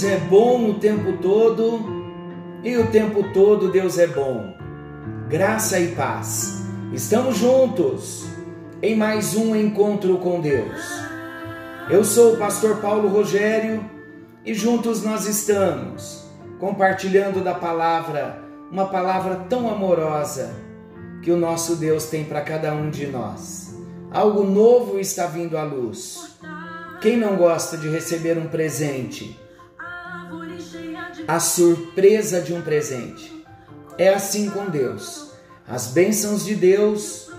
Deus 0.00 0.04
é 0.04 0.16
bom 0.16 0.70
o 0.70 0.74
tempo 0.78 1.18
todo 1.20 1.84
e 2.64 2.74
o 2.78 2.90
tempo 2.90 3.22
todo 3.34 3.70
Deus 3.70 3.98
é 3.98 4.06
bom. 4.06 4.54
Graça 5.28 5.78
e 5.78 5.88
paz. 5.88 6.64
Estamos 6.90 7.36
juntos 7.36 8.24
em 8.80 8.96
mais 8.96 9.36
um 9.36 9.54
encontro 9.54 10.16
com 10.16 10.40
Deus. 10.40 10.80
Eu 11.90 12.02
sou 12.02 12.32
o 12.32 12.36
pastor 12.38 12.76
Paulo 12.76 13.08
Rogério 13.08 13.84
e 14.42 14.54
juntos 14.54 15.02
nós 15.02 15.26
estamos 15.26 16.24
compartilhando 16.58 17.44
da 17.44 17.52
palavra, 17.52 18.42
uma 18.72 18.86
palavra 18.86 19.44
tão 19.50 19.68
amorosa 19.68 20.50
que 21.22 21.30
o 21.30 21.36
nosso 21.36 21.76
Deus 21.76 22.06
tem 22.06 22.24
para 22.24 22.40
cada 22.40 22.72
um 22.72 22.88
de 22.88 23.06
nós. 23.06 23.74
Algo 24.10 24.44
novo 24.44 24.98
está 24.98 25.26
vindo 25.26 25.58
à 25.58 25.62
luz. 25.62 26.38
Quem 27.02 27.18
não 27.18 27.36
gosta 27.36 27.76
de 27.76 27.88
receber 27.90 28.38
um 28.38 28.48
presente? 28.48 29.39
A 31.30 31.38
surpresa 31.38 32.40
de 32.40 32.52
um 32.52 32.60
presente. 32.60 33.46
É 33.96 34.08
assim 34.08 34.50
com 34.50 34.68
Deus. 34.68 35.30
As 35.64 35.86
bênçãos 35.86 36.44
de 36.44 36.56
Deus 36.56 37.30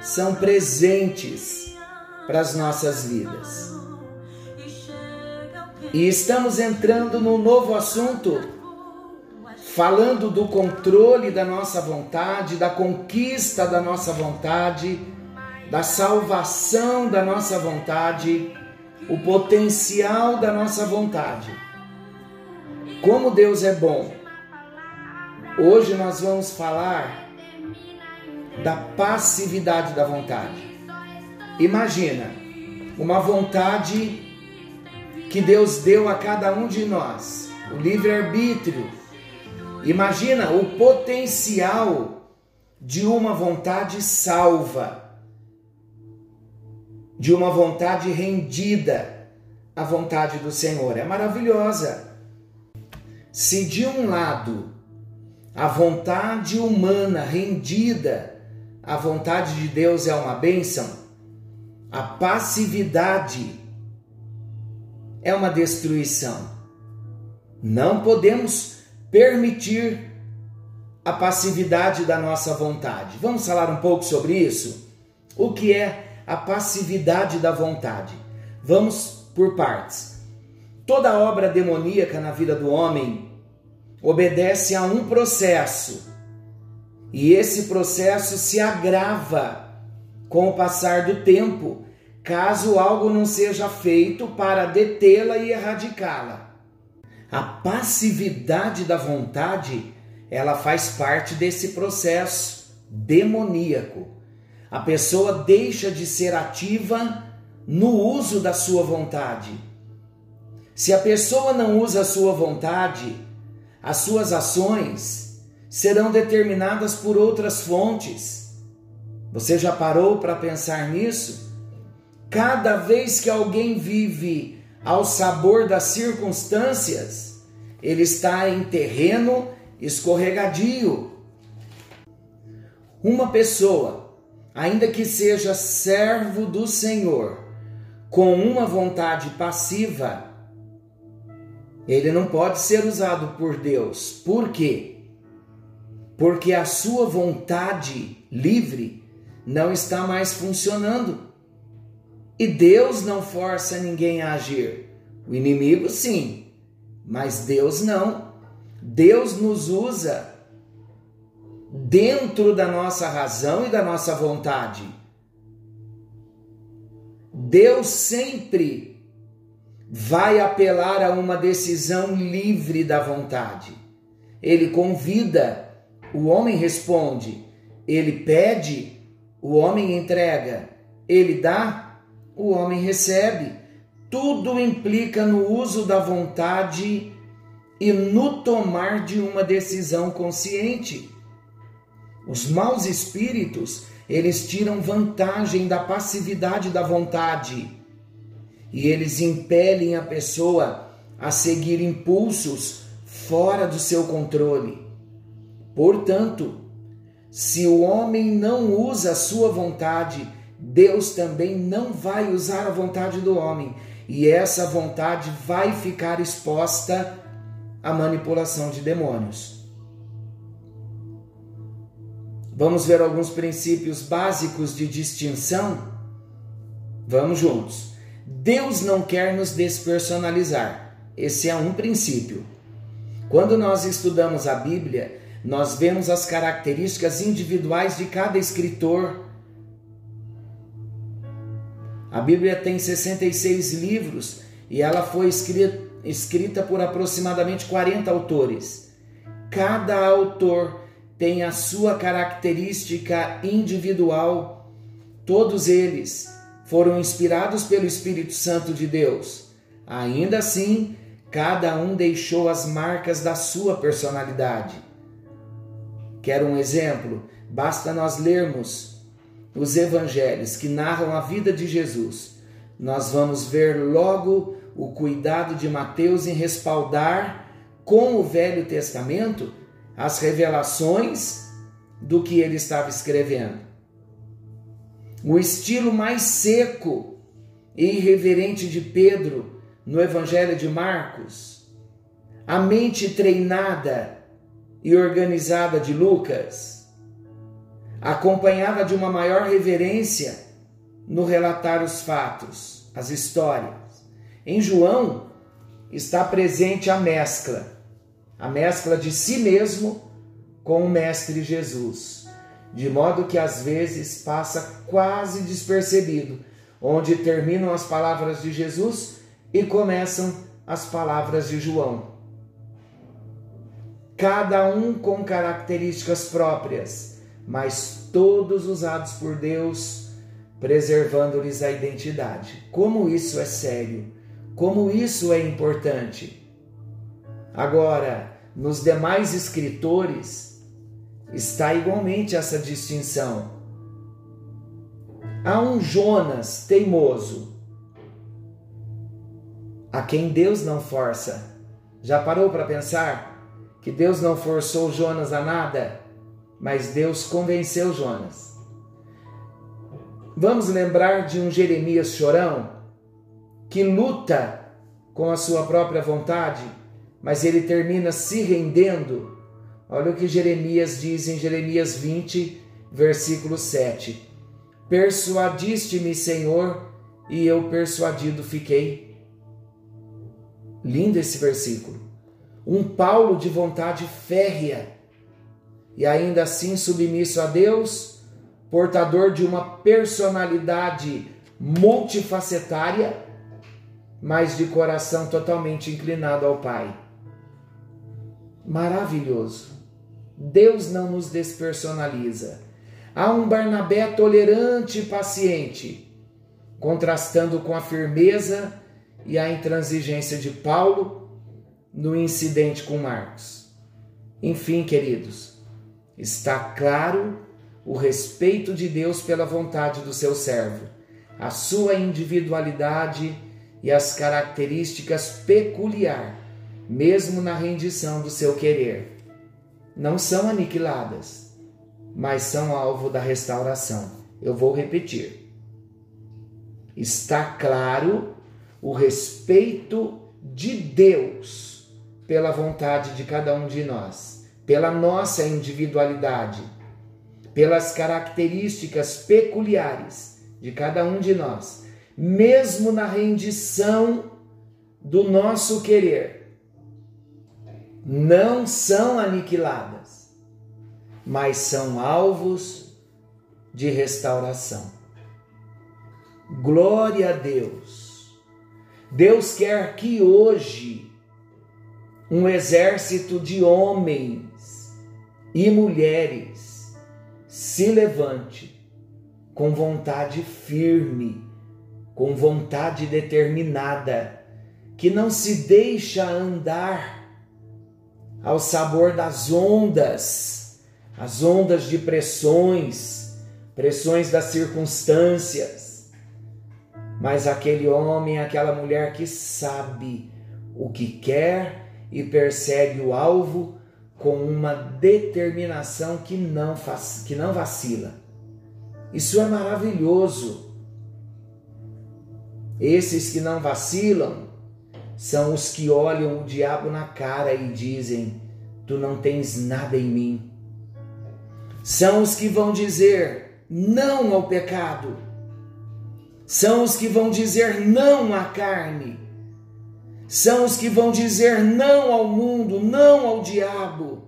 são 0.00 0.34
presentes 0.34 1.76
para 2.26 2.40
as 2.40 2.54
nossas 2.54 3.04
vidas. 3.04 3.70
E 5.92 6.08
estamos 6.08 6.58
entrando 6.58 7.20
num 7.20 7.36
novo 7.36 7.74
assunto, 7.74 8.40
falando 9.74 10.30
do 10.30 10.48
controle 10.48 11.30
da 11.30 11.44
nossa 11.44 11.82
vontade, 11.82 12.56
da 12.56 12.70
conquista 12.70 13.66
da 13.66 13.78
nossa 13.82 14.14
vontade, 14.14 14.98
da 15.70 15.82
salvação 15.82 17.10
da 17.10 17.22
nossa 17.22 17.58
vontade, 17.58 18.56
o 19.06 19.18
potencial 19.18 20.38
da 20.38 20.50
nossa 20.50 20.86
vontade. 20.86 21.73
Como 23.04 23.32
Deus 23.32 23.62
é 23.62 23.74
bom. 23.74 24.14
Hoje 25.58 25.92
nós 25.92 26.22
vamos 26.22 26.52
falar 26.52 27.28
da 28.64 28.76
passividade 28.76 29.92
da 29.92 30.06
vontade. 30.06 30.74
Imagina 31.60 32.30
uma 32.96 33.20
vontade 33.20 34.22
que 35.30 35.42
Deus 35.42 35.82
deu 35.82 36.08
a 36.08 36.14
cada 36.14 36.54
um 36.54 36.66
de 36.66 36.86
nós, 36.86 37.50
o 37.74 37.76
livre-arbítrio. 37.76 38.90
Imagina 39.84 40.50
o 40.52 40.78
potencial 40.78 42.32
de 42.80 43.04
uma 43.04 43.34
vontade 43.34 44.00
salva, 44.00 45.18
de 47.18 47.34
uma 47.34 47.50
vontade 47.50 48.10
rendida 48.10 49.28
à 49.76 49.84
vontade 49.84 50.38
do 50.38 50.50
Senhor. 50.50 50.96
É 50.96 51.04
maravilhosa. 51.04 52.13
Se 53.34 53.64
de 53.64 53.84
um 53.84 54.08
lado 54.08 54.72
a 55.56 55.66
vontade 55.66 56.56
humana 56.56 57.24
rendida 57.24 58.40
à 58.80 58.96
vontade 58.96 59.60
de 59.60 59.66
Deus 59.66 60.06
é 60.06 60.14
uma 60.14 60.36
bênção, 60.36 60.88
a 61.90 62.00
passividade 62.00 63.58
é 65.20 65.34
uma 65.34 65.50
destruição. 65.50 66.48
Não 67.60 68.02
podemos 68.02 68.76
permitir 69.10 70.12
a 71.04 71.14
passividade 71.14 72.04
da 72.04 72.20
nossa 72.20 72.54
vontade. 72.54 73.18
Vamos 73.20 73.44
falar 73.44 73.68
um 73.68 73.80
pouco 73.80 74.04
sobre 74.04 74.38
isso? 74.38 74.88
O 75.36 75.52
que 75.52 75.72
é 75.72 76.22
a 76.24 76.36
passividade 76.36 77.40
da 77.40 77.50
vontade? 77.50 78.14
Vamos 78.62 79.26
por 79.34 79.56
partes. 79.56 80.13
Toda 80.86 81.18
obra 81.18 81.48
demoníaca 81.48 82.20
na 82.20 82.30
vida 82.30 82.54
do 82.54 82.70
homem 82.70 83.30
obedece 84.02 84.74
a 84.74 84.82
um 84.82 85.08
processo. 85.08 86.12
E 87.10 87.32
esse 87.32 87.64
processo 87.64 88.36
se 88.36 88.60
agrava 88.60 89.64
com 90.28 90.48
o 90.48 90.52
passar 90.52 91.06
do 91.06 91.22
tempo, 91.24 91.86
caso 92.22 92.78
algo 92.78 93.08
não 93.08 93.24
seja 93.24 93.66
feito 93.66 94.26
para 94.26 94.66
detê-la 94.66 95.38
e 95.38 95.52
erradicá-la. 95.52 96.54
A 97.32 97.42
passividade 97.42 98.84
da 98.84 98.98
vontade, 98.98 99.94
ela 100.30 100.54
faz 100.54 100.90
parte 100.98 101.34
desse 101.34 101.68
processo 101.68 102.76
demoníaco. 102.90 104.08
A 104.70 104.80
pessoa 104.80 105.44
deixa 105.44 105.90
de 105.90 106.04
ser 106.04 106.34
ativa 106.34 107.24
no 107.66 107.88
uso 107.88 108.40
da 108.40 108.52
sua 108.52 108.82
vontade 108.82 109.58
se 110.74 110.92
a 110.92 110.98
pessoa 110.98 111.52
não 111.52 111.78
usa 111.78 112.00
a 112.00 112.04
sua 112.04 112.32
vontade, 112.32 113.14
as 113.82 113.98
suas 113.98 114.32
ações 114.32 115.40
serão 115.70 116.10
determinadas 116.10 116.94
por 116.94 117.16
outras 117.16 117.60
fontes. 117.60 118.54
Você 119.32 119.58
já 119.58 119.72
parou 119.72 120.18
para 120.18 120.34
pensar 120.34 120.88
nisso? 120.88 121.52
Cada 122.28 122.76
vez 122.76 123.20
que 123.20 123.30
alguém 123.30 123.78
vive 123.78 124.64
ao 124.84 125.04
sabor 125.04 125.68
das 125.68 125.84
circunstâncias, 125.84 127.42
ele 127.82 128.02
está 128.02 128.48
em 128.48 128.64
terreno 128.64 129.48
escorregadio. 129.80 131.12
Uma 133.02 133.30
pessoa, 133.30 134.16
ainda 134.54 134.88
que 134.88 135.04
seja 135.04 135.54
servo 135.54 136.46
do 136.46 136.66
Senhor, 136.66 137.44
com 138.10 138.34
uma 138.34 138.64
vontade 138.64 139.30
passiva, 139.30 140.23
ele 141.86 142.10
não 142.10 142.26
pode 142.26 142.58
ser 142.58 142.84
usado 142.84 143.36
por 143.36 143.56
Deus. 143.56 144.12
Por 144.24 144.50
quê? 144.50 144.96
Porque 146.16 146.52
a 146.52 146.64
sua 146.64 147.06
vontade 147.06 148.24
livre 148.30 149.02
não 149.46 149.72
está 149.72 150.06
mais 150.06 150.32
funcionando. 150.32 151.18
E 152.38 152.46
Deus 152.46 153.04
não 153.04 153.22
força 153.22 153.78
ninguém 153.78 154.22
a 154.22 154.34
agir. 154.34 154.90
O 155.26 155.34
inimigo 155.34 155.88
sim, 155.88 156.46
mas 157.04 157.46
Deus 157.46 157.82
não. 157.82 158.32
Deus 158.82 159.40
nos 159.40 159.68
usa 159.68 160.34
dentro 161.72 162.54
da 162.54 162.66
nossa 162.66 163.08
razão 163.08 163.66
e 163.66 163.70
da 163.70 163.82
nossa 163.82 164.14
vontade. 164.14 164.82
Deus 167.32 167.88
sempre 167.88 168.93
vai 169.90 170.40
apelar 170.40 171.02
a 171.02 171.10
uma 171.10 171.36
decisão 171.36 172.14
livre 172.14 172.84
da 172.84 173.00
vontade. 173.00 173.74
Ele 174.42 174.68
convida, 174.68 175.68
o 176.12 176.26
homem 176.26 176.56
responde. 176.56 177.44
Ele 177.86 178.24
pede, 178.24 179.00
o 179.40 179.54
homem 179.56 179.96
entrega. 179.96 180.68
Ele 181.08 181.40
dá, 181.40 182.00
o 182.34 182.50
homem 182.50 182.80
recebe. 182.80 183.52
Tudo 184.10 184.58
implica 184.58 185.26
no 185.26 185.50
uso 185.50 185.84
da 185.84 185.98
vontade 185.98 187.12
e 187.80 187.92
no 187.92 188.42
tomar 188.42 189.04
de 189.04 189.20
uma 189.20 189.42
decisão 189.42 190.10
consciente. 190.10 191.10
Os 192.26 192.48
maus 192.48 192.86
espíritos, 192.86 193.86
eles 194.08 194.48
tiram 194.48 194.80
vantagem 194.80 195.68
da 195.68 195.78
passividade 195.80 196.70
da 196.70 196.82
vontade 196.82 197.83
e 198.74 198.88
eles 198.88 199.20
impelem 199.20 199.94
a 199.94 200.02
pessoa 200.02 200.88
a 201.16 201.30
seguir 201.30 201.80
impulsos 201.80 202.86
fora 203.04 203.68
do 203.68 203.78
seu 203.78 204.02
controle. 204.02 204.84
Portanto, 205.76 206.56
se 207.30 207.68
o 207.68 207.82
homem 207.82 208.32
não 208.32 208.74
usa 208.74 209.12
a 209.12 209.14
sua 209.14 209.48
vontade, 209.48 210.28
Deus 210.58 211.10
também 211.10 211.56
não 211.56 211.92
vai 211.92 212.34
usar 212.34 212.66
a 212.66 212.70
vontade 212.70 213.20
do 213.20 213.38
homem, 213.38 213.76
e 214.08 214.26
essa 214.26 214.66
vontade 214.66 215.30
vai 215.46 215.72
ficar 215.72 216.18
exposta 216.18 217.16
à 217.80 217.92
manipulação 217.92 218.70
de 218.70 218.80
demônios. 218.80 219.68
Vamos 222.52 222.86
ver 222.86 223.00
alguns 223.00 223.30
princípios 223.30 224.02
básicos 224.02 224.74
de 224.74 224.88
distinção? 224.88 225.78
Vamos 227.06 227.38
juntos. 227.38 227.93
Deus 228.26 228.80
não 228.80 229.02
quer 229.02 229.34
nos 229.34 229.52
despersonalizar. 229.52 230.96
Esse 231.16 231.48
é 231.48 231.54
um 231.54 231.72
princípio. 231.72 232.44
Quando 233.28 233.58
nós 233.58 233.84
estudamos 233.84 234.46
a 234.46 234.54
Bíblia, 234.54 235.20
nós 235.44 235.78
vemos 235.78 236.08
as 236.08 236.24
características 236.24 237.20
individuais 237.20 237.98
de 237.98 238.06
cada 238.06 238.38
escritor. 238.38 239.24
A 242.10 242.20
Bíblia 242.20 242.56
tem 242.56 242.78
66 242.78 243.74
livros 243.74 244.40
e 244.70 244.80
ela 244.80 245.02
foi 245.02 245.28
escrita, 245.28 245.80
escrita 246.02 246.62
por 246.62 246.80
aproximadamente 246.80 247.66
40 247.66 248.10
autores. 248.10 248.92
Cada 249.50 250.06
autor 250.06 250.80
tem 251.18 251.42
a 251.42 251.52
sua 251.52 251.96
característica 251.96 253.40
individual, 253.42 254.72
todos 255.24 255.68
eles 255.68 256.33
foram 256.66 256.98
inspirados 256.98 257.64
pelo 257.64 257.86
Espírito 257.86 258.32
Santo 258.32 258.72
de 258.72 258.86
Deus. 258.86 259.48
Ainda 259.86 260.38
assim, 260.38 260.96
Cada 261.34 261.74
um 261.74 261.96
deixou 261.96 262.48
as 262.48 262.64
marcas 262.64 263.20
da 263.20 263.34
sua 263.34 263.78
personalidade. 263.78 264.76
Quer 266.22 266.44
um 266.44 266.56
exemplo? 266.56 267.24
Basta 267.50 267.92
nós 267.92 268.20
lermos 268.20 269.04
os 269.52 269.76
evangelhos 269.76 270.56
que 270.56 270.68
narram 270.68 271.12
a 271.12 271.20
vida 271.20 271.52
de 271.52 271.66
Jesus. 271.66 272.36
Nós 272.78 273.10
vamos 273.10 273.46
ver 273.46 273.82
logo 273.82 274.58
o 274.76 274.92
cuidado 274.92 275.56
de 275.56 275.68
Mateus 275.68 276.28
em 276.28 276.34
respaldar 276.34 277.50
com 277.84 278.14
o 278.14 278.22
Velho 278.22 278.66
Testamento 278.66 279.52
as 279.96 280.20
revelações 280.20 281.48
do 282.00 282.22
que 282.22 282.38
ele 282.38 282.54
estava 282.54 282.88
escrevendo. 282.88 283.58
O 285.26 285.38
estilo 285.38 285.90
mais 285.90 286.20
seco 286.20 287.16
e 287.74 287.96
irreverente 287.96 288.68
de 288.68 288.78
Pedro 288.78 289.62
no 289.86 289.98
Evangelho 289.98 290.54
de 290.54 290.68
Marcos, 290.68 291.66
a 292.46 292.58
mente 292.60 293.08
treinada 293.14 294.18
e 294.82 294.94
organizada 294.94 295.80
de 295.80 295.94
Lucas, 295.94 296.86
acompanhada 298.02 298.84
de 298.84 298.94
uma 298.94 299.10
maior 299.10 299.48
reverência 299.48 300.44
no 301.08 301.24
relatar 301.24 301.82
os 301.82 302.02
fatos, 302.02 302.90
as 302.94 303.08
histórias. 303.08 304.04
Em 304.44 304.60
João 304.60 305.30
está 305.90 306.22
presente 306.22 306.90
a 306.90 307.00
mescla, 307.00 307.66
a 308.38 308.50
mescla 308.50 308.94
de 308.94 309.10
si 309.10 309.38
mesmo 309.38 310.04
com 310.62 310.84
o 310.84 310.90
Mestre 310.90 311.42
Jesus, 311.42 312.28
de 312.74 312.90
modo 312.90 313.24
que 313.24 313.38
às 313.38 313.62
vezes 313.62 314.22
passa 314.22 314.82
quase 314.86 315.42
despercebido, 315.42 316.40
onde 316.80 317.16
terminam 317.16 317.72
as 317.72 317.84
palavras 317.84 318.42
de 318.42 318.52
Jesus 318.52 319.20
e 319.52 319.62
começam 319.62 320.34
as 320.66 320.86
palavras 320.86 321.48
de 321.48 321.60
João. 321.60 322.14
Cada 324.16 324.74
um 324.74 324.94
com 324.94 325.24
características 325.24 326.26
próprias, 326.26 327.20
mas 327.46 328.08
todos 328.12 328.66
usados 328.66 329.12
por 329.14 329.36
Deus, 329.36 330.10
preservando-lhes 330.58 331.62
a 331.62 331.70
identidade. 331.70 332.64
Como 332.72 333.08
isso 333.08 333.38
é 333.38 333.44
sério, 333.44 334.12
como 334.56 334.90
isso 334.90 335.32
é 335.32 335.40
importante. 335.40 336.44
Agora, 337.52 338.32
nos 338.54 338.82
demais 338.82 339.34
escritores, 339.34 340.53
está 341.34 341.74
igualmente 341.74 342.36
essa 342.36 342.58
distinção. 342.58 343.50
Há 345.44 345.60
um 345.60 345.80
Jonas 345.80 346.66
teimoso, 346.66 347.60
a 349.92 350.02
quem 350.02 350.30
Deus 350.30 350.64
não 350.64 350.80
força. 350.80 351.52
Já 352.02 352.22
parou 352.22 352.50
para 352.50 352.64
pensar 352.64 353.34
que 353.82 353.90
Deus 353.90 354.20
não 354.22 354.36
forçou 354.36 354.90
Jonas 354.92 355.32
a 355.32 355.42
nada, 355.42 356.00
mas 356.60 356.94
Deus 356.94 357.26
convenceu 357.26 357.92
Jonas? 357.92 358.54
Vamos 360.36 360.68
lembrar 360.68 361.26
de 361.26 361.40
um 361.40 361.50
Jeremias 361.50 362.08
chorão 362.08 362.70
que 363.68 363.84
luta 363.84 364.60
com 365.12 365.30
a 365.30 365.36
sua 365.36 365.66
própria 365.66 366.02
vontade, 366.02 366.64
mas 367.22 367.44
ele 367.44 367.62
termina 367.62 368.10
se 368.10 368.42
rendendo 368.42 369.33
Olha 369.88 370.10
o 370.10 370.16
que 370.16 370.26
Jeremias 370.26 371.00
diz 371.00 371.28
em 371.28 371.38
Jeremias 371.38 371.96
20, 371.96 372.62
versículo 372.90 373.58
7. 373.58 374.28
Persuadiste-me, 374.88 376.14
Senhor, 376.14 376.90
e 377.28 377.46
eu 377.46 377.68
persuadido 377.68 378.42
fiquei. 378.42 379.16
Lindo 380.84 381.18
esse 381.18 381.38
versículo. 381.38 382.00
Um 382.66 382.84
Paulo 382.84 383.36
de 383.36 383.48
vontade 383.48 384.06
férrea 384.26 384.94
e 385.96 386.04
ainda 386.04 386.42
assim 386.42 386.76
submisso 386.76 387.40
a 387.40 387.46
Deus, 387.46 388.22
portador 388.70 389.32
de 389.32 389.44
uma 389.44 389.76
personalidade 389.78 391.28
multifacetária, 391.58 393.24
mas 394.20 394.56
de 394.56 394.66
coração 394.66 395.28
totalmente 395.28 395.90
inclinado 395.90 396.46
ao 396.46 396.58
Pai. 396.58 396.96
Maravilhoso. 398.66 399.73
Deus 400.36 400.90
não 400.90 401.10
nos 401.12 401.30
despersonaliza. 401.30 402.60
Há 403.14 403.32
um 403.32 403.48
Barnabé 403.48 404.08
tolerante 404.08 405.00
e 405.00 405.06
paciente, 405.06 406.12
contrastando 406.80 407.60
com 407.60 407.74
a 407.74 407.80
firmeza 407.80 408.72
e 409.24 409.38
a 409.38 409.50
intransigência 409.50 410.36
de 410.36 410.50
Paulo 410.50 411.40
no 411.92 412.16
incidente 412.16 412.82
com 412.82 412.98
Marcos. 412.98 413.72
Enfim, 414.42 414.82
queridos, 414.82 415.54
está 416.18 416.58
claro 416.58 417.38
o 417.86 417.96
respeito 417.96 418.74
de 418.74 418.88
Deus 418.88 419.22
pela 419.22 419.44
vontade 419.44 420.00
do 420.00 420.12
seu 420.12 420.34
servo, 420.34 420.86
a 421.38 421.50
sua 421.50 421.94
individualidade 421.94 423.38
e 423.82 423.92
as 423.92 424.16
características 424.16 425.42
peculiar, 425.46 426.36
mesmo 426.88 427.40
na 427.40 427.54
rendição 427.54 428.20
do 428.20 428.30
seu 428.30 428.56
querer 428.56 429.13
não 429.96 430.18
são 430.18 430.48
aniquiladas, 430.48 431.56
mas 432.14 432.42
são 432.42 432.76
alvo 432.76 433.08
da 433.08 433.20
restauração. 433.20 434.10
Eu 434.42 434.54
vou 434.54 434.72
repetir. 434.72 435.50
Está 436.96 437.44
claro 437.44 438.34
o 438.80 438.92
respeito 438.92 440.20
de 440.42 440.76
Deus 440.76 441.90
pela 442.26 442.50
vontade 442.50 443.14
de 443.14 443.24
cada 443.24 443.54
um 443.54 443.66
de 443.66 443.84
nós, 443.84 444.46
pela 444.66 444.90
nossa 444.90 445.44
individualidade, 445.44 446.62
pelas 447.52 447.92
características 447.92 449.18
peculiares 449.18 450.42
de 450.60 450.72
cada 450.72 451.04
um 451.04 451.18
de 451.18 451.34
nós, 451.34 451.84
mesmo 452.16 452.90
na 452.90 453.06
rendição 453.06 454.32
do 455.00 455.24
nosso 455.24 455.82
querer 455.82 456.33
não 458.04 458.66
são 458.66 459.18
aniquiladas, 459.18 460.30
mas 461.24 461.56
são 461.56 461.98
alvos 461.98 462.98
de 463.72 463.88
restauração. 463.88 464.92
Glória 466.62 467.30
a 467.30 467.32
Deus. 467.32 468.38
Deus 469.10 469.54
quer 469.54 469.96
que 469.96 470.20
hoje 470.20 471.10
um 472.30 472.48
exército 472.48 473.40
de 473.40 473.62
homens 473.62 474.92
e 475.54 475.70
mulheres 475.70 476.94
se 477.48 477.86
levante 477.86 478.74
com 479.54 479.70
vontade 479.70 480.42
firme, 480.42 481.48
com 482.14 482.34
vontade 482.34 483.06
determinada, 483.06 484.44
que 484.96 485.08
não 485.08 485.30
se 485.30 485.66
deixa 485.68 486.28
andar 486.28 487.23
ao 488.44 488.58
sabor 488.58 489.14
das 489.14 489.50
ondas, 489.50 490.80
as 491.16 491.42
ondas 491.42 491.84
de 491.84 491.96
pressões, 491.96 493.38
pressões 493.74 494.30
das 494.30 494.44
circunstâncias. 494.44 496.10
Mas 497.20 497.46
aquele 497.46 497.88
homem, 497.88 498.38
aquela 498.38 498.74
mulher 498.74 499.14
que 499.14 499.26
sabe 499.26 500.30
o 500.76 500.90
que 500.90 501.06
quer 501.06 501.86
e 502.12 502.22
persegue 502.22 503.00
o 503.00 503.14
alvo 503.14 503.78
com 504.18 504.36
uma 504.36 504.74
determinação 504.74 506.18
que 506.18 506.36
não 506.36 506.76
faz, 506.76 507.24
que 507.26 507.34
não 507.34 507.52
vacila. 507.52 508.12
Isso 509.12 509.40
é 509.40 509.46
maravilhoso. 509.46 510.74
Esses 512.78 513.30
que 513.30 513.40
não 513.40 513.60
vacilam 513.60 514.48
são 515.16 515.54
os 515.54 515.72
que 515.72 515.88
olham 515.88 516.40
o 516.40 516.44
diabo 516.44 516.90
na 516.90 517.04
cara 517.04 517.54
e 517.54 517.72
dizem: 517.72 518.40
Tu 518.86 518.98
não 518.98 519.18
tens 519.18 519.64
nada 519.64 519.96
em 519.96 520.04
mim. 520.04 520.50
São 521.82 522.22
os 522.22 522.34
que 522.34 522.48
vão 522.48 522.72
dizer 522.72 523.64
não 523.70 524.34
ao 524.34 524.48
pecado. 524.48 525.16
São 526.46 526.82
os 526.82 526.96
que 526.96 527.08
vão 527.08 527.30
dizer 527.30 527.80
não 527.80 528.34
à 528.34 528.44
carne. 528.44 529.18
São 530.26 530.64
os 530.64 530.76
que 530.76 530.88
vão 530.88 531.12
dizer 531.12 531.62
não 531.62 532.12
ao 532.12 532.26
mundo, 532.26 532.80
não 532.80 533.26
ao 533.26 533.42
diabo, 533.42 534.22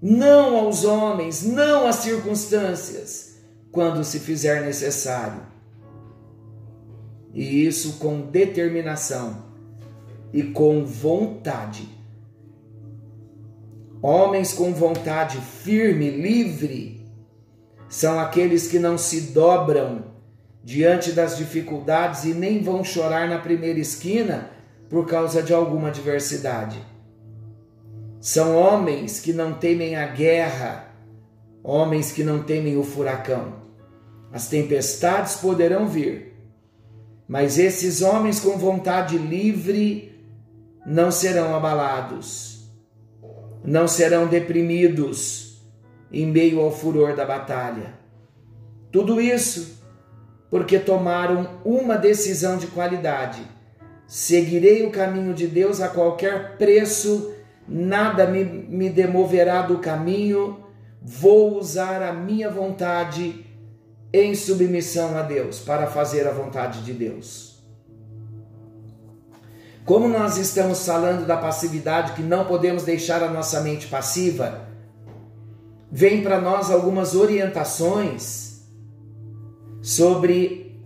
não 0.00 0.56
aos 0.56 0.84
homens, 0.84 1.42
não 1.42 1.86
às 1.86 1.96
circunstâncias, 1.96 3.38
quando 3.72 4.04
se 4.04 4.20
fizer 4.20 4.64
necessário. 4.64 5.42
E 7.32 7.66
isso 7.66 7.94
com 7.94 8.20
determinação 8.20 9.47
e 10.32 10.42
com 10.42 10.84
vontade. 10.84 11.88
Homens 14.00 14.52
com 14.52 14.72
vontade 14.72 15.38
firme, 15.38 16.10
livre, 16.10 16.98
são 17.88 18.20
aqueles 18.20 18.68
que 18.68 18.78
não 18.78 18.96
se 18.98 19.32
dobram 19.32 20.04
diante 20.62 21.12
das 21.12 21.36
dificuldades 21.36 22.24
e 22.24 22.34
nem 22.34 22.62
vão 22.62 22.84
chorar 22.84 23.28
na 23.28 23.38
primeira 23.38 23.78
esquina 23.78 24.50
por 24.88 25.06
causa 25.06 25.42
de 25.42 25.52
alguma 25.52 25.88
adversidade. 25.88 26.78
São 28.20 28.56
homens 28.56 29.20
que 29.20 29.32
não 29.32 29.54
temem 29.54 29.96
a 29.96 30.06
guerra, 30.06 30.92
homens 31.62 32.12
que 32.12 32.22
não 32.22 32.42
temem 32.42 32.76
o 32.76 32.84
furacão. 32.84 33.54
As 34.32 34.48
tempestades 34.48 35.36
poderão 35.36 35.88
vir, 35.88 36.34
mas 37.26 37.58
esses 37.58 38.02
homens 38.02 38.40
com 38.40 38.58
vontade 38.58 39.16
livre 39.16 40.17
não 40.90 41.10
serão 41.10 41.54
abalados, 41.54 42.66
não 43.62 43.86
serão 43.86 44.26
deprimidos 44.26 45.62
em 46.10 46.26
meio 46.26 46.60
ao 46.60 46.70
furor 46.70 47.14
da 47.14 47.26
batalha. 47.26 47.92
Tudo 48.90 49.20
isso 49.20 49.82
porque 50.50 50.78
tomaram 50.78 51.60
uma 51.62 51.98
decisão 51.98 52.56
de 52.56 52.68
qualidade. 52.68 53.42
Seguirei 54.06 54.86
o 54.86 54.90
caminho 54.90 55.34
de 55.34 55.46
Deus 55.46 55.82
a 55.82 55.88
qualquer 55.88 56.56
preço, 56.56 57.34
nada 57.68 58.26
me, 58.26 58.42
me 58.42 58.88
demoverá 58.88 59.60
do 59.60 59.80
caminho, 59.80 60.64
vou 61.02 61.58
usar 61.58 62.02
a 62.02 62.14
minha 62.14 62.48
vontade 62.48 63.44
em 64.10 64.34
submissão 64.34 65.18
a 65.18 65.20
Deus, 65.20 65.60
para 65.60 65.86
fazer 65.86 66.26
a 66.26 66.32
vontade 66.32 66.82
de 66.82 66.94
Deus. 66.94 67.47
Como 69.88 70.06
nós 70.06 70.36
estamos 70.36 70.84
falando 70.84 71.26
da 71.26 71.38
passividade, 71.38 72.12
que 72.12 72.20
não 72.20 72.44
podemos 72.44 72.82
deixar 72.82 73.22
a 73.22 73.30
nossa 73.30 73.62
mente 73.62 73.86
passiva, 73.86 74.68
vem 75.90 76.22
para 76.22 76.38
nós 76.38 76.70
algumas 76.70 77.14
orientações 77.14 78.66
sobre 79.80 80.78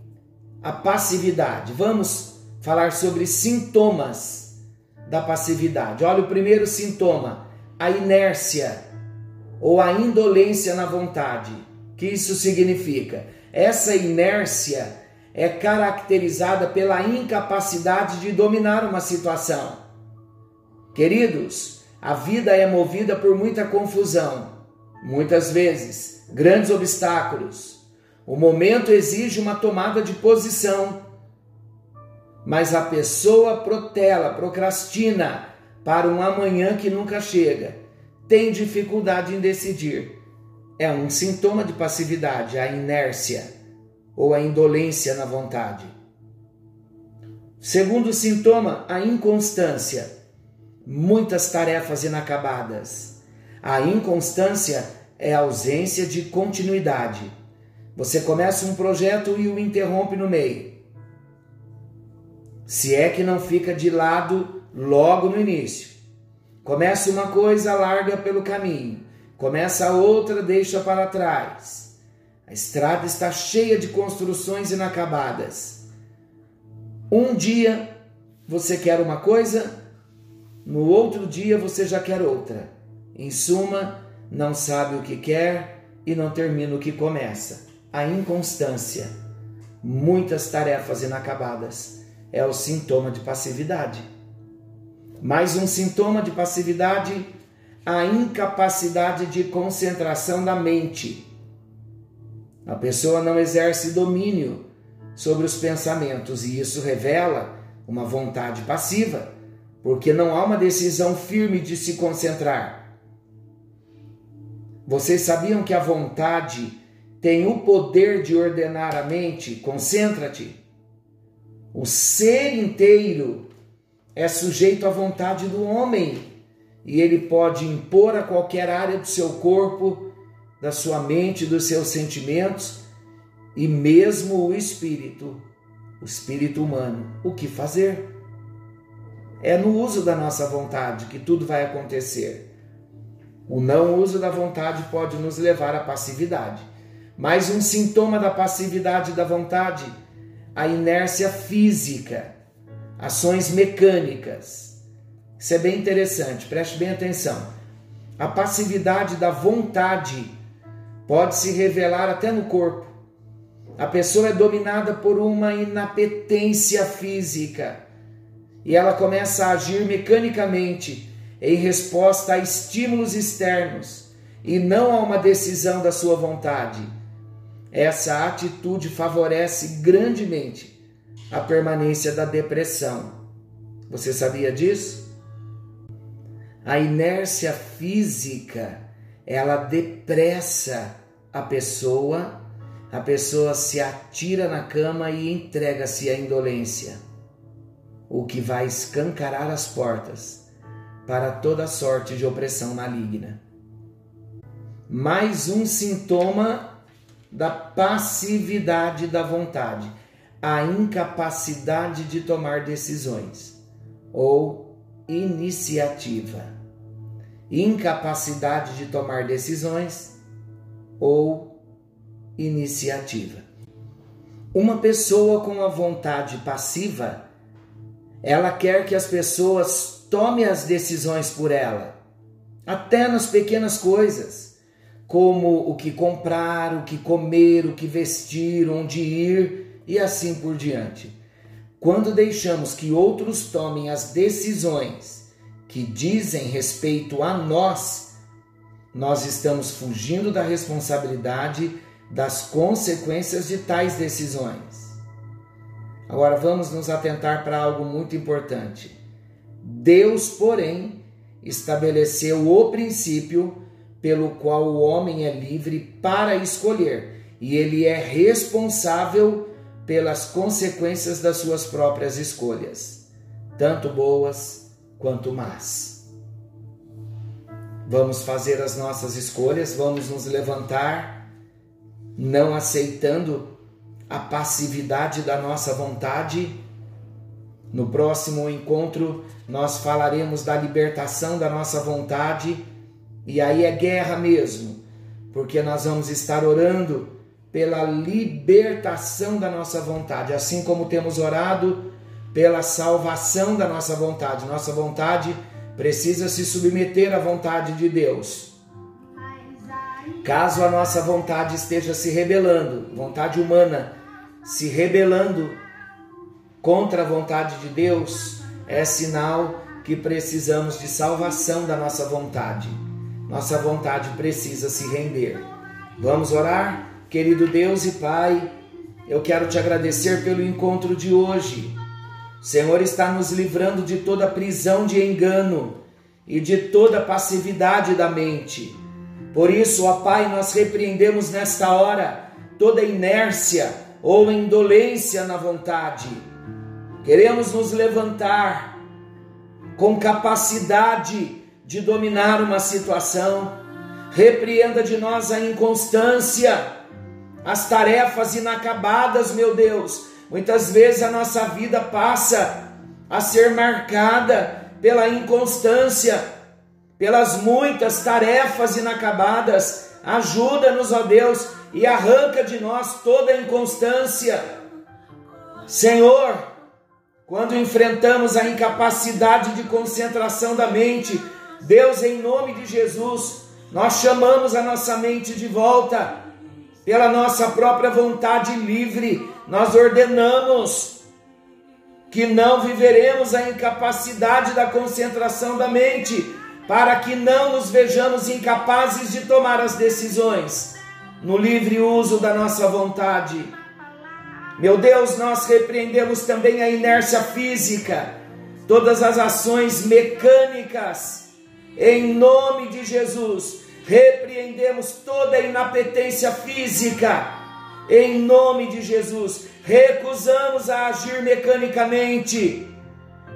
a 0.62 0.70
passividade. 0.70 1.72
Vamos 1.72 2.34
falar 2.60 2.92
sobre 2.92 3.26
sintomas 3.26 4.62
da 5.08 5.20
passividade. 5.20 6.04
Olha 6.04 6.22
o 6.22 6.28
primeiro 6.28 6.64
sintoma, 6.64 7.48
a 7.80 7.90
inércia 7.90 8.84
ou 9.60 9.80
a 9.80 9.90
indolência 9.94 10.76
na 10.76 10.86
vontade. 10.86 11.50
O 11.92 11.96
que 11.96 12.06
isso 12.06 12.36
significa? 12.36 13.26
Essa 13.52 13.96
inércia 13.96 15.01
é 15.34 15.48
caracterizada 15.48 16.66
pela 16.66 17.02
incapacidade 17.02 18.20
de 18.20 18.32
dominar 18.32 18.84
uma 18.84 19.00
situação. 19.00 19.78
Queridos, 20.94 21.84
a 22.00 22.14
vida 22.14 22.54
é 22.54 22.66
movida 22.66 23.16
por 23.16 23.36
muita 23.36 23.64
confusão, 23.64 24.50
muitas 25.02 25.50
vezes, 25.50 26.26
grandes 26.30 26.70
obstáculos. 26.70 27.80
O 28.26 28.36
momento 28.36 28.92
exige 28.92 29.40
uma 29.40 29.54
tomada 29.54 30.02
de 30.02 30.12
posição, 30.12 31.02
mas 32.44 32.74
a 32.74 32.82
pessoa 32.82 33.58
protela, 33.58 34.34
procrastina 34.34 35.48
para 35.82 36.08
um 36.08 36.22
amanhã 36.22 36.76
que 36.76 36.90
nunca 36.90 37.20
chega, 37.20 37.76
tem 38.28 38.52
dificuldade 38.52 39.34
em 39.34 39.40
decidir. 39.40 40.18
É 40.78 40.90
um 40.90 41.08
sintoma 41.08 41.64
de 41.64 41.72
passividade, 41.72 42.58
a 42.58 42.66
inércia 42.66 43.61
ou 44.16 44.34
a 44.34 44.40
indolência 44.40 45.14
na 45.14 45.24
vontade. 45.24 45.86
Segundo 47.60 48.12
sintoma, 48.12 48.84
a 48.88 49.00
inconstância. 49.00 50.20
Muitas 50.86 51.50
tarefas 51.50 52.04
inacabadas. 52.04 53.22
A 53.62 53.80
inconstância 53.80 54.84
é 55.18 55.32
a 55.34 55.40
ausência 55.40 56.06
de 56.06 56.22
continuidade 56.22 57.30
você 57.94 58.22
começa 58.22 58.64
um 58.66 58.74
projeto 58.74 59.38
e 59.38 59.48
o 59.48 59.58
interrompe 59.58 60.16
no 60.16 60.28
meio. 60.28 60.72
Se 62.64 62.94
é 62.94 63.10
que 63.10 63.22
não 63.22 63.38
fica 63.38 63.74
de 63.74 63.90
lado 63.90 64.62
logo 64.74 65.28
no 65.28 65.38
início. 65.38 65.90
Começa 66.64 67.10
uma 67.10 67.28
coisa, 67.28 67.74
larga 67.74 68.16
pelo 68.16 68.42
caminho. 68.42 69.00
Começa 69.36 69.92
outra, 69.92 70.42
deixa 70.42 70.80
para 70.80 71.06
trás. 71.06 71.81
A 72.46 72.52
estrada 72.52 73.06
está 73.06 73.30
cheia 73.30 73.78
de 73.78 73.88
construções 73.88 74.70
inacabadas. 74.70 75.88
Um 77.10 77.34
dia 77.34 77.96
você 78.46 78.76
quer 78.76 79.00
uma 79.00 79.18
coisa, 79.18 79.82
no 80.64 80.80
outro 80.80 81.26
dia 81.26 81.58
você 81.58 81.86
já 81.86 82.00
quer 82.00 82.20
outra. 82.22 82.70
Em 83.14 83.30
suma, 83.30 83.98
não 84.30 84.54
sabe 84.54 84.96
o 84.96 85.02
que 85.02 85.16
quer 85.16 85.84
e 86.04 86.14
não 86.14 86.30
termina 86.30 86.74
o 86.74 86.78
que 86.78 86.92
começa 86.92 87.72
a 87.92 88.06
inconstância, 88.06 89.10
muitas 89.84 90.50
tarefas 90.50 91.02
inacabadas, 91.02 92.06
é 92.32 92.44
o 92.44 92.52
sintoma 92.52 93.10
de 93.10 93.20
passividade. 93.20 94.02
Mais 95.20 95.56
um 95.56 95.66
sintoma 95.66 96.22
de 96.22 96.30
passividade, 96.30 97.26
a 97.84 98.04
incapacidade 98.06 99.26
de 99.26 99.44
concentração 99.44 100.42
da 100.42 100.56
mente. 100.56 101.31
A 102.66 102.74
pessoa 102.76 103.22
não 103.22 103.38
exerce 103.38 103.92
domínio 103.92 104.66
sobre 105.14 105.44
os 105.44 105.56
pensamentos 105.56 106.44
e 106.44 106.60
isso 106.60 106.80
revela 106.80 107.58
uma 107.86 108.04
vontade 108.04 108.62
passiva, 108.62 109.32
porque 109.82 110.12
não 110.12 110.34
há 110.34 110.44
uma 110.44 110.56
decisão 110.56 111.16
firme 111.16 111.60
de 111.60 111.76
se 111.76 111.94
concentrar. 111.94 112.98
Vocês 114.86 115.22
sabiam 115.22 115.62
que 115.62 115.74
a 115.74 115.80
vontade 115.80 116.78
tem 117.20 117.46
o 117.46 117.60
poder 117.60 118.22
de 118.22 118.36
ordenar 118.36 118.96
a 118.96 119.04
mente, 119.04 119.56
concentra-te. 119.56 120.56
O 121.72 121.86
ser 121.86 122.54
inteiro 122.54 123.48
é 124.14 124.28
sujeito 124.28 124.86
à 124.86 124.90
vontade 124.90 125.48
do 125.48 125.62
homem 125.62 126.32
e 126.84 127.00
ele 127.00 127.26
pode 127.28 127.64
impor 127.64 128.16
a 128.16 128.22
qualquer 128.22 128.68
área 128.68 128.98
do 128.98 129.06
seu 129.06 129.34
corpo, 129.34 130.11
da 130.62 130.70
sua 130.70 131.00
mente, 131.00 131.44
dos 131.44 131.64
seus 131.64 131.88
sentimentos 131.88 132.84
e 133.56 133.66
mesmo 133.66 134.46
o 134.46 134.54
espírito, 134.54 135.42
o 136.00 136.04
espírito 136.04 136.62
humano, 136.62 137.20
o 137.24 137.34
que 137.34 137.48
fazer. 137.48 138.08
É 139.42 139.58
no 139.58 139.76
uso 139.76 140.04
da 140.04 140.14
nossa 140.14 140.48
vontade 140.48 141.06
que 141.06 141.18
tudo 141.18 141.44
vai 141.44 141.64
acontecer. 141.64 142.56
O 143.48 143.60
não 143.60 143.98
uso 143.98 144.20
da 144.20 144.30
vontade 144.30 144.84
pode 144.84 145.16
nos 145.16 145.36
levar 145.36 145.74
à 145.74 145.80
passividade. 145.80 146.62
Mais 147.18 147.50
um 147.50 147.60
sintoma 147.60 148.20
da 148.20 148.30
passividade 148.30 149.12
da 149.12 149.24
vontade, 149.24 149.84
a 150.54 150.68
inércia 150.68 151.28
física, 151.28 152.36
ações 153.00 153.50
mecânicas. 153.50 154.80
Isso 155.36 155.54
é 155.54 155.58
bem 155.58 155.80
interessante, 155.80 156.46
preste 156.46 156.78
bem 156.78 156.90
atenção. 156.90 157.48
A 158.16 158.28
passividade 158.28 159.16
da 159.16 159.30
vontade 159.30 160.40
pode 161.06 161.36
se 161.36 161.52
revelar 161.52 162.08
até 162.08 162.30
no 162.30 162.44
corpo. 162.44 162.86
A 163.78 163.86
pessoa 163.86 164.28
é 164.28 164.32
dominada 164.32 164.94
por 164.94 165.18
uma 165.18 165.52
inapetência 165.54 166.84
física 166.84 167.80
e 168.64 168.76
ela 168.76 168.92
começa 168.92 169.46
a 169.46 169.52
agir 169.52 169.84
mecanicamente 169.84 171.10
em 171.40 171.56
resposta 171.56 172.34
a 172.34 172.38
estímulos 172.38 173.14
externos 173.14 174.12
e 174.44 174.58
não 174.58 174.92
a 174.92 175.00
uma 175.00 175.18
decisão 175.18 175.82
da 175.82 175.90
sua 175.90 176.14
vontade. 176.14 176.80
Essa 177.72 178.26
atitude 178.26 178.88
favorece 178.88 179.80
grandemente 179.80 180.78
a 181.30 181.40
permanência 181.40 182.12
da 182.12 182.24
depressão. 182.24 183.22
Você 183.90 184.12
sabia 184.12 184.52
disso? 184.52 185.10
A 186.64 186.78
inércia 186.78 187.52
física, 187.52 188.78
ela 189.26 189.56
depressa 189.56 190.96
a 191.32 191.42
pessoa, 191.42 192.40
a 192.90 193.00
pessoa 193.00 193.54
se 193.54 193.80
atira 193.80 194.48
na 194.48 194.64
cama 194.64 195.10
e 195.10 195.32
entrega-se 195.32 196.10
à 196.10 196.18
indolência, 196.18 196.98
o 198.08 198.24
que 198.26 198.40
vai 198.40 198.66
escancarar 198.66 199.50
as 199.50 199.68
portas 199.68 200.50
para 201.06 201.32
toda 201.32 201.66
sorte 201.66 202.16
de 202.16 202.26
opressão 202.26 202.74
maligna. 202.74 203.40
Mais 204.88 205.48
um 205.48 205.64
sintoma 205.64 206.84
da 207.30 207.48
passividade 207.48 209.06
da 209.06 209.22
vontade, 209.22 209.90
a 210.40 210.64
incapacidade 210.64 212.04
de 212.04 212.20
tomar 212.20 212.64
decisões 212.64 213.58
ou 214.12 214.76
iniciativa. 215.08 216.61
Incapacidade 217.52 218.78
de 218.78 218.86
tomar 218.86 219.26
decisões 219.26 220.18
ou 220.98 221.62
iniciativa. 222.38 223.40
Uma 224.54 224.78
pessoa 224.78 225.44
com 225.44 225.62
a 225.62 225.68
vontade 225.68 226.38
passiva, 226.38 227.24
ela 228.22 228.50
quer 228.52 228.86
que 228.86 228.94
as 228.94 229.06
pessoas 229.06 230.06
tomem 230.10 230.46
as 230.46 230.64
decisões 230.64 231.28
por 231.28 231.50
ela, 231.50 231.94
até 232.66 233.06
nas 233.06 233.26
pequenas 233.26 233.76
coisas 233.76 234.56
como 235.06 235.68
o 235.68 235.76
que 235.76 235.90
comprar, 235.90 236.74
o 236.74 236.84
que 236.84 236.96
comer, 236.96 237.66
o 237.66 237.74
que 237.74 237.86
vestir, 237.86 238.70
onde 238.70 239.00
ir 239.00 239.82
e 239.86 239.98
assim 239.98 240.36
por 240.36 240.56
diante. 240.56 241.20
quando 241.78 242.14
deixamos 242.14 242.74
que 242.74 242.92
outros 242.92 243.46
tomem 243.46 243.90
as 243.90 244.12
decisões 244.12 245.21
que 245.72 245.82
dizem 245.82 246.48
respeito 246.48 247.22
a 247.22 247.32
nós, 247.32 248.18
nós 248.94 249.24
estamos 249.24 249.70
fugindo 249.70 250.30
da 250.30 250.42
responsabilidade 250.42 251.78
das 252.10 252.42
consequências 252.42 253.48
de 253.48 253.56
tais 253.56 253.94
decisões. 253.94 254.92
Agora 256.06 256.36
vamos 256.36 256.70
nos 256.72 256.90
atentar 256.90 257.42
para 257.42 257.56
algo 257.56 257.86
muito 257.86 258.14
importante. 258.14 259.00
Deus, 259.64 260.28
porém, 260.28 261.02
estabeleceu 261.42 262.52
o 262.52 262.70
princípio 262.70 263.64
pelo 264.02 264.32
qual 264.32 264.64
o 264.64 264.80
homem 264.80 265.26
é 265.26 265.32
livre 265.32 265.96
para 266.02 266.36
escolher, 266.36 267.36
e 267.40 267.56
ele 267.56 267.86
é 267.86 267.96
responsável 267.96 269.48
pelas 269.86 270.26
consequências 270.26 271.22
das 271.22 271.38
suas 271.38 271.64
próprias 271.64 272.18
escolhas, 272.18 273.06
tanto 273.56 273.88
boas 273.88 274.61
quanto 275.02 275.32
más. 275.32 276.06
Vamos 277.88 278.22
fazer 278.22 278.62
as 278.62 278.78
nossas 278.78 279.16
escolhas, 279.16 279.74
vamos 279.74 280.08
nos 280.08 280.24
levantar, 280.26 281.28
não 282.16 282.54
aceitando 282.54 283.58
a 284.08 284.20
passividade 284.20 285.22
da 285.22 285.42
nossa 285.42 285.74
vontade. 285.74 286.58
No 287.72 287.88
próximo 287.88 288.48
encontro, 288.48 289.24
nós 289.48 289.78
falaremos 289.78 290.44
da 290.44 290.56
libertação 290.56 291.36
da 291.36 291.50
nossa 291.50 291.80
vontade, 291.80 292.64
e 293.26 293.40
aí 293.40 293.64
é 293.64 293.72
guerra 293.72 294.16
mesmo, 294.16 294.84
porque 295.32 295.60
nós 295.62 295.84
vamos 295.84 296.08
estar 296.08 296.44
orando 296.44 297.08
pela 297.50 297.82
libertação 297.82 299.38
da 299.38 299.50
nossa 299.50 299.80
vontade, 299.80 300.32
assim 300.32 300.62
como 300.62 300.86
temos 300.86 301.18
orado 301.18 301.92
pela 302.32 302.62
salvação 302.62 303.56
da 303.56 303.68
nossa 303.68 303.94
vontade. 303.96 304.46
Nossa 304.46 304.72
vontade 304.72 305.34
precisa 305.76 306.28
se 306.28 306.44
submeter 306.44 307.14
à 307.14 307.18
vontade 307.18 307.72
de 307.72 307.88
Deus. 307.88 308.52
Caso 310.24 310.64
a 310.64 310.70
nossa 310.70 311.02
vontade 311.02 311.56
esteja 311.56 311.94
se 311.94 312.10
rebelando, 312.10 312.94
vontade 312.94 313.40
humana 313.40 313.94
se 314.44 314.68
rebelando 314.68 315.50
contra 316.60 317.02
a 317.02 317.04
vontade 317.04 317.56
de 317.58 317.68
Deus, 317.68 318.40
é 318.68 318.84
sinal 318.84 319.62
que 319.84 319.96
precisamos 319.96 320.78
de 320.78 320.86
salvação 320.86 321.66
da 321.66 321.76
nossa 321.76 322.08
vontade. 322.08 322.68
Nossa 323.28 323.58
vontade 323.58 324.10
precisa 324.10 324.68
se 324.68 324.86
render. 324.88 325.44
Vamos 325.98 326.32
orar? 326.32 326.88
Querido 327.10 327.48
Deus 327.48 327.84
e 327.84 327.92
Pai, 327.92 328.50
eu 329.08 329.20
quero 329.20 329.48
te 329.48 329.58
agradecer 329.58 330.22
pelo 330.22 330.42
encontro 330.42 330.94
de 330.94 331.12
hoje. 331.12 331.76
O 332.42 332.44
Senhor 332.44 332.82
está 332.82 333.12
nos 333.12 333.30
livrando 333.30 333.82
de 333.82 333.98
toda 333.98 334.26
prisão 334.26 334.84
de 334.84 335.00
engano 335.00 335.76
e 336.26 336.40
de 336.40 336.56
toda 336.56 337.00
passividade 337.00 337.94
da 337.94 338.10
mente. 338.10 338.76
Por 339.32 339.48
isso, 339.48 339.86
ó 339.86 340.00
Pai, 340.00 340.28
nós 340.28 340.52
repreendemos 340.52 341.30
nesta 341.30 341.70
hora 341.70 342.32
toda 342.58 342.82
inércia 342.82 343.72
ou 344.02 344.28
indolência 344.32 345.22
na 345.22 345.36
vontade. 345.36 346.08
Queremos 347.04 347.52
nos 347.52 347.70
levantar 347.70 348.76
com 349.76 350.00
capacidade 350.00 351.44
de 351.64 351.80
dominar 351.80 352.42
uma 352.42 352.58
situação. 352.58 353.52
Repreenda 354.10 354.82
de 354.82 354.96
nós 354.96 355.30
a 355.30 355.38
inconstância 355.38 356.82
as 357.44 357.68
tarefas 357.68 358.34
inacabadas, 358.34 359.32
meu 359.32 359.54
Deus. 359.54 360.11
Muitas 360.32 360.72
vezes 360.72 361.02
a 361.02 361.10
nossa 361.10 361.44
vida 361.48 361.78
passa 361.78 362.72
a 363.10 363.20
ser 363.20 363.50
marcada 363.50 364.72
pela 364.80 365.06
inconstância, 365.06 366.24
pelas 366.96 367.36
muitas 367.42 368.02
tarefas 368.02 368.78
inacabadas. 368.78 369.90
Ajuda-nos, 370.02 370.90
ó 370.90 371.02
Deus, 371.02 371.48
e 371.74 371.86
arranca 371.86 372.42
de 372.44 372.58
nós 372.58 373.02
toda 373.04 373.30
a 373.30 373.42
inconstância. 373.42 374.42
Senhor, 375.66 376.34
quando 377.26 377.54
enfrentamos 377.54 378.34
a 378.34 378.48
incapacidade 378.48 379.54
de 379.54 379.64
concentração 379.64 380.56
da 380.56 380.68
mente, 380.68 381.22
Deus, 381.60 382.02
em 382.02 382.22
nome 382.22 382.54
de 382.54 382.64
Jesus, 382.64 383.42
nós 383.70 384.00
chamamos 384.00 384.54
a 384.54 384.62
nossa 384.62 384.96
mente 384.96 385.34
de 385.34 385.46
volta 385.46 386.22
pela 386.86 387.08
nossa 387.08 387.48
própria 387.50 387.90
vontade 387.90 388.54
livre, 388.56 389.30
nós 389.46 389.74
ordenamos 389.74 391.02
que 392.10 392.26
não 392.26 392.60
viveremos 392.60 393.34
a 393.34 393.48
incapacidade 393.48 394.52
da 394.52 394.66
concentração 394.66 395.56
da 395.56 395.68
mente, 395.68 396.34
para 396.68 396.96
que 396.96 397.16
não 397.16 397.52
nos 397.52 397.70
vejamos 397.70 398.28
incapazes 398.28 399.12
de 399.12 399.22
tomar 399.22 399.60
as 399.60 399.74
decisões. 399.74 400.74
No 401.22 401.36
livre 401.36 401.80
uso 401.80 402.18
da 402.18 402.34
nossa 402.34 402.68
vontade. 402.68 403.42
Meu 404.58 404.76
Deus, 404.76 405.16
nós 405.16 405.46
repreendemos 405.46 406.22
também 406.22 406.62
a 406.62 406.68
inércia 406.68 407.22
física, 407.22 408.14
todas 408.68 409.02
as 409.02 409.18
ações 409.18 409.86
mecânicas, 409.86 411.30
em 411.76 412.14
nome 412.14 412.68
de 412.68 412.84
Jesus 412.84 413.62
repreendemos 413.86 414.92
toda 415.04 415.38
inapetência 415.38 416.32
física, 416.32 417.41
em 417.94 418.20
nome 418.20 418.68
de 418.68 418.80
Jesus, 418.80 419.48
recusamos 419.64 420.70
a 420.70 420.86
agir 420.86 421.22
mecanicamente, 421.22 422.66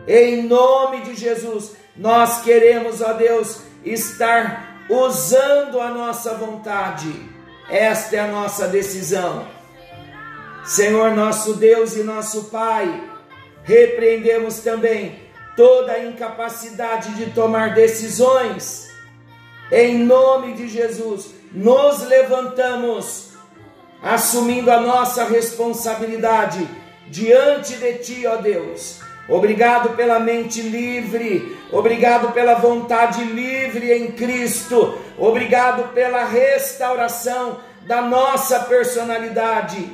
em 0.08 0.42
nome 0.44 1.02
de 1.02 1.14
Jesus, 1.14 1.72
nós 1.94 2.40
queremos, 2.40 3.02
ó 3.02 3.12
Deus, 3.12 3.60
estar 3.84 4.86
usando 4.88 5.78
a 5.78 5.90
nossa 5.90 6.34
vontade, 6.34 7.12
esta 7.68 8.16
é 8.16 8.20
a 8.20 8.28
nossa 8.28 8.66
decisão. 8.68 9.46
Senhor 10.64 11.14
nosso 11.14 11.54
Deus 11.54 11.94
e 11.94 12.02
nosso 12.02 12.44
Pai, 12.44 13.04
repreendemos 13.62 14.60
também 14.60 15.20
toda 15.54 15.92
a 15.92 16.04
incapacidade 16.04 17.14
de 17.14 17.30
tomar 17.32 17.74
decisões. 17.74 18.88
Em 19.70 19.98
nome 19.98 20.54
de 20.54 20.66
Jesus, 20.66 21.26
nos 21.52 22.02
levantamos, 22.06 23.25
assumindo 24.06 24.70
a 24.70 24.80
nossa 24.80 25.24
responsabilidade 25.24 26.66
diante 27.08 27.74
de 27.74 27.94
Ti, 27.94 28.26
ó 28.26 28.36
Deus. 28.36 29.00
Obrigado 29.28 29.96
pela 29.96 30.20
mente 30.20 30.62
livre, 30.62 31.58
obrigado 31.72 32.32
pela 32.32 32.54
vontade 32.54 33.24
livre 33.24 33.92
em 33.92 34.12
Cristo, 34.12 34.96
obrigado 35.18 35.92
pela 35.92 36.24
restauração 36.24 37.58
da 37.82 38.00
nossa 38.00 38.60
personalidade. 38.60 39.90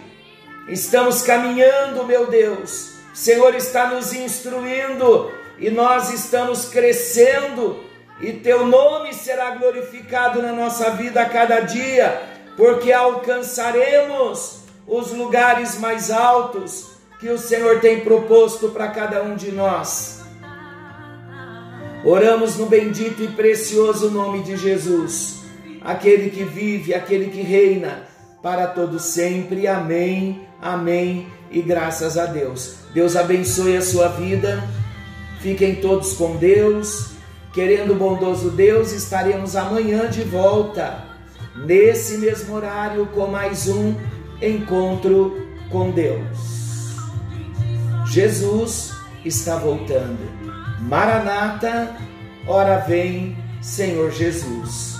Estamos 0.68 1.22
caminhando, 1.22 2.04
meu 2.04 2.26
Deus. 2.26 2.92
O 3.14 3.16
Senhor 3.16 3.54
está 3.54 3.86
nos 3.86 4.12
instruindo 4.12 5.32
e 5.58 5.70
nós 5.70 6.12
estamos 6.12 6.66
crescendo 6.66 7.82
e 8.20 8.34
teu 8.34 8.66
nome 8.66 9.12
será 9.14 9.52
glorificado 9.52 10.42
na 10.42 10.52
nossa 10.52 10.90
vida 10.90 11.22
a 11.22 11.28
cada 11.28 11.60
dia, 11.60 12.31
porque 12.56 12.92
alcançaremos 12.92 14.60
os 14.86 15.12
lugares 15.12 15.78
mais 15.78 16.10
altos 16.10 16.92
que 17.20 17.28
o 17.28 17.38
Senhor 17.38 17.80
tem 17.80 18.00
proposto 18.00 18.70
para 18.70 18.88
cada 18.88 19.22
um 19.22 19.36
de 19.36 19.52
nós. 19.52 20.20
Oramos 22.04 22.56
no 22.56 22.66
bendito 22.66 23.22
e 23.22 23.28
precioso 23.28 24.10
nome 24.10 24.42
de 24.42 24.56
Jesus, 24.56 25.44
aquele 25.80 26.30
que 26.30 26.42
vive, 26.42 26.92
aquele 26.92 27.30
que 27.30 27.40
reina 27.42 28.08
para 28.42 28.66
todo 28.66 28.98
sempre. 28.98 29.68
Amém. 29.68 30.46
Amém. 30.60 31.28
E 31.50 31.62
graças 31.62 32.18
a 32.18 32.26
Deus. 32.26 32.74
Deus 32.92 33.14
abençoe 33.14 33.76
a 33.76 33.82
sua 33.82 34.08
vida. 34.08 34.62
Fiquem 35.40 35.76
todos 35.76 36.14
com 36.14 36.36
Deus. 36.36 37.12
Querendo 37.54 37.92
o 37.92 37.96
bondoso 37.96 38.50
Deus, 38.50 38.92
estaremos 38.92 39.54
amanhã 39.54 40.08
de 40.08 40.22
volta, 40.22 41.04
nesse 41.56 42.18
mesmo 42.18 42.54
horário, 42.54 43.06
com 43.06 43.26
mais 43.26 43.68
um 43.68 43.94
encontro 44.40 45.46
com 45.70 45.90
Deus. 45.90 46.96
Jesus 48.06 48.92
está 49.24 49.56
voltando. 49.56 50.18
Maranata, 50.80 51.96
ora 52.46 52.78
vem, 52.78 53.36
Senhor 53.60 54.10
Jesus. 54.10 54.91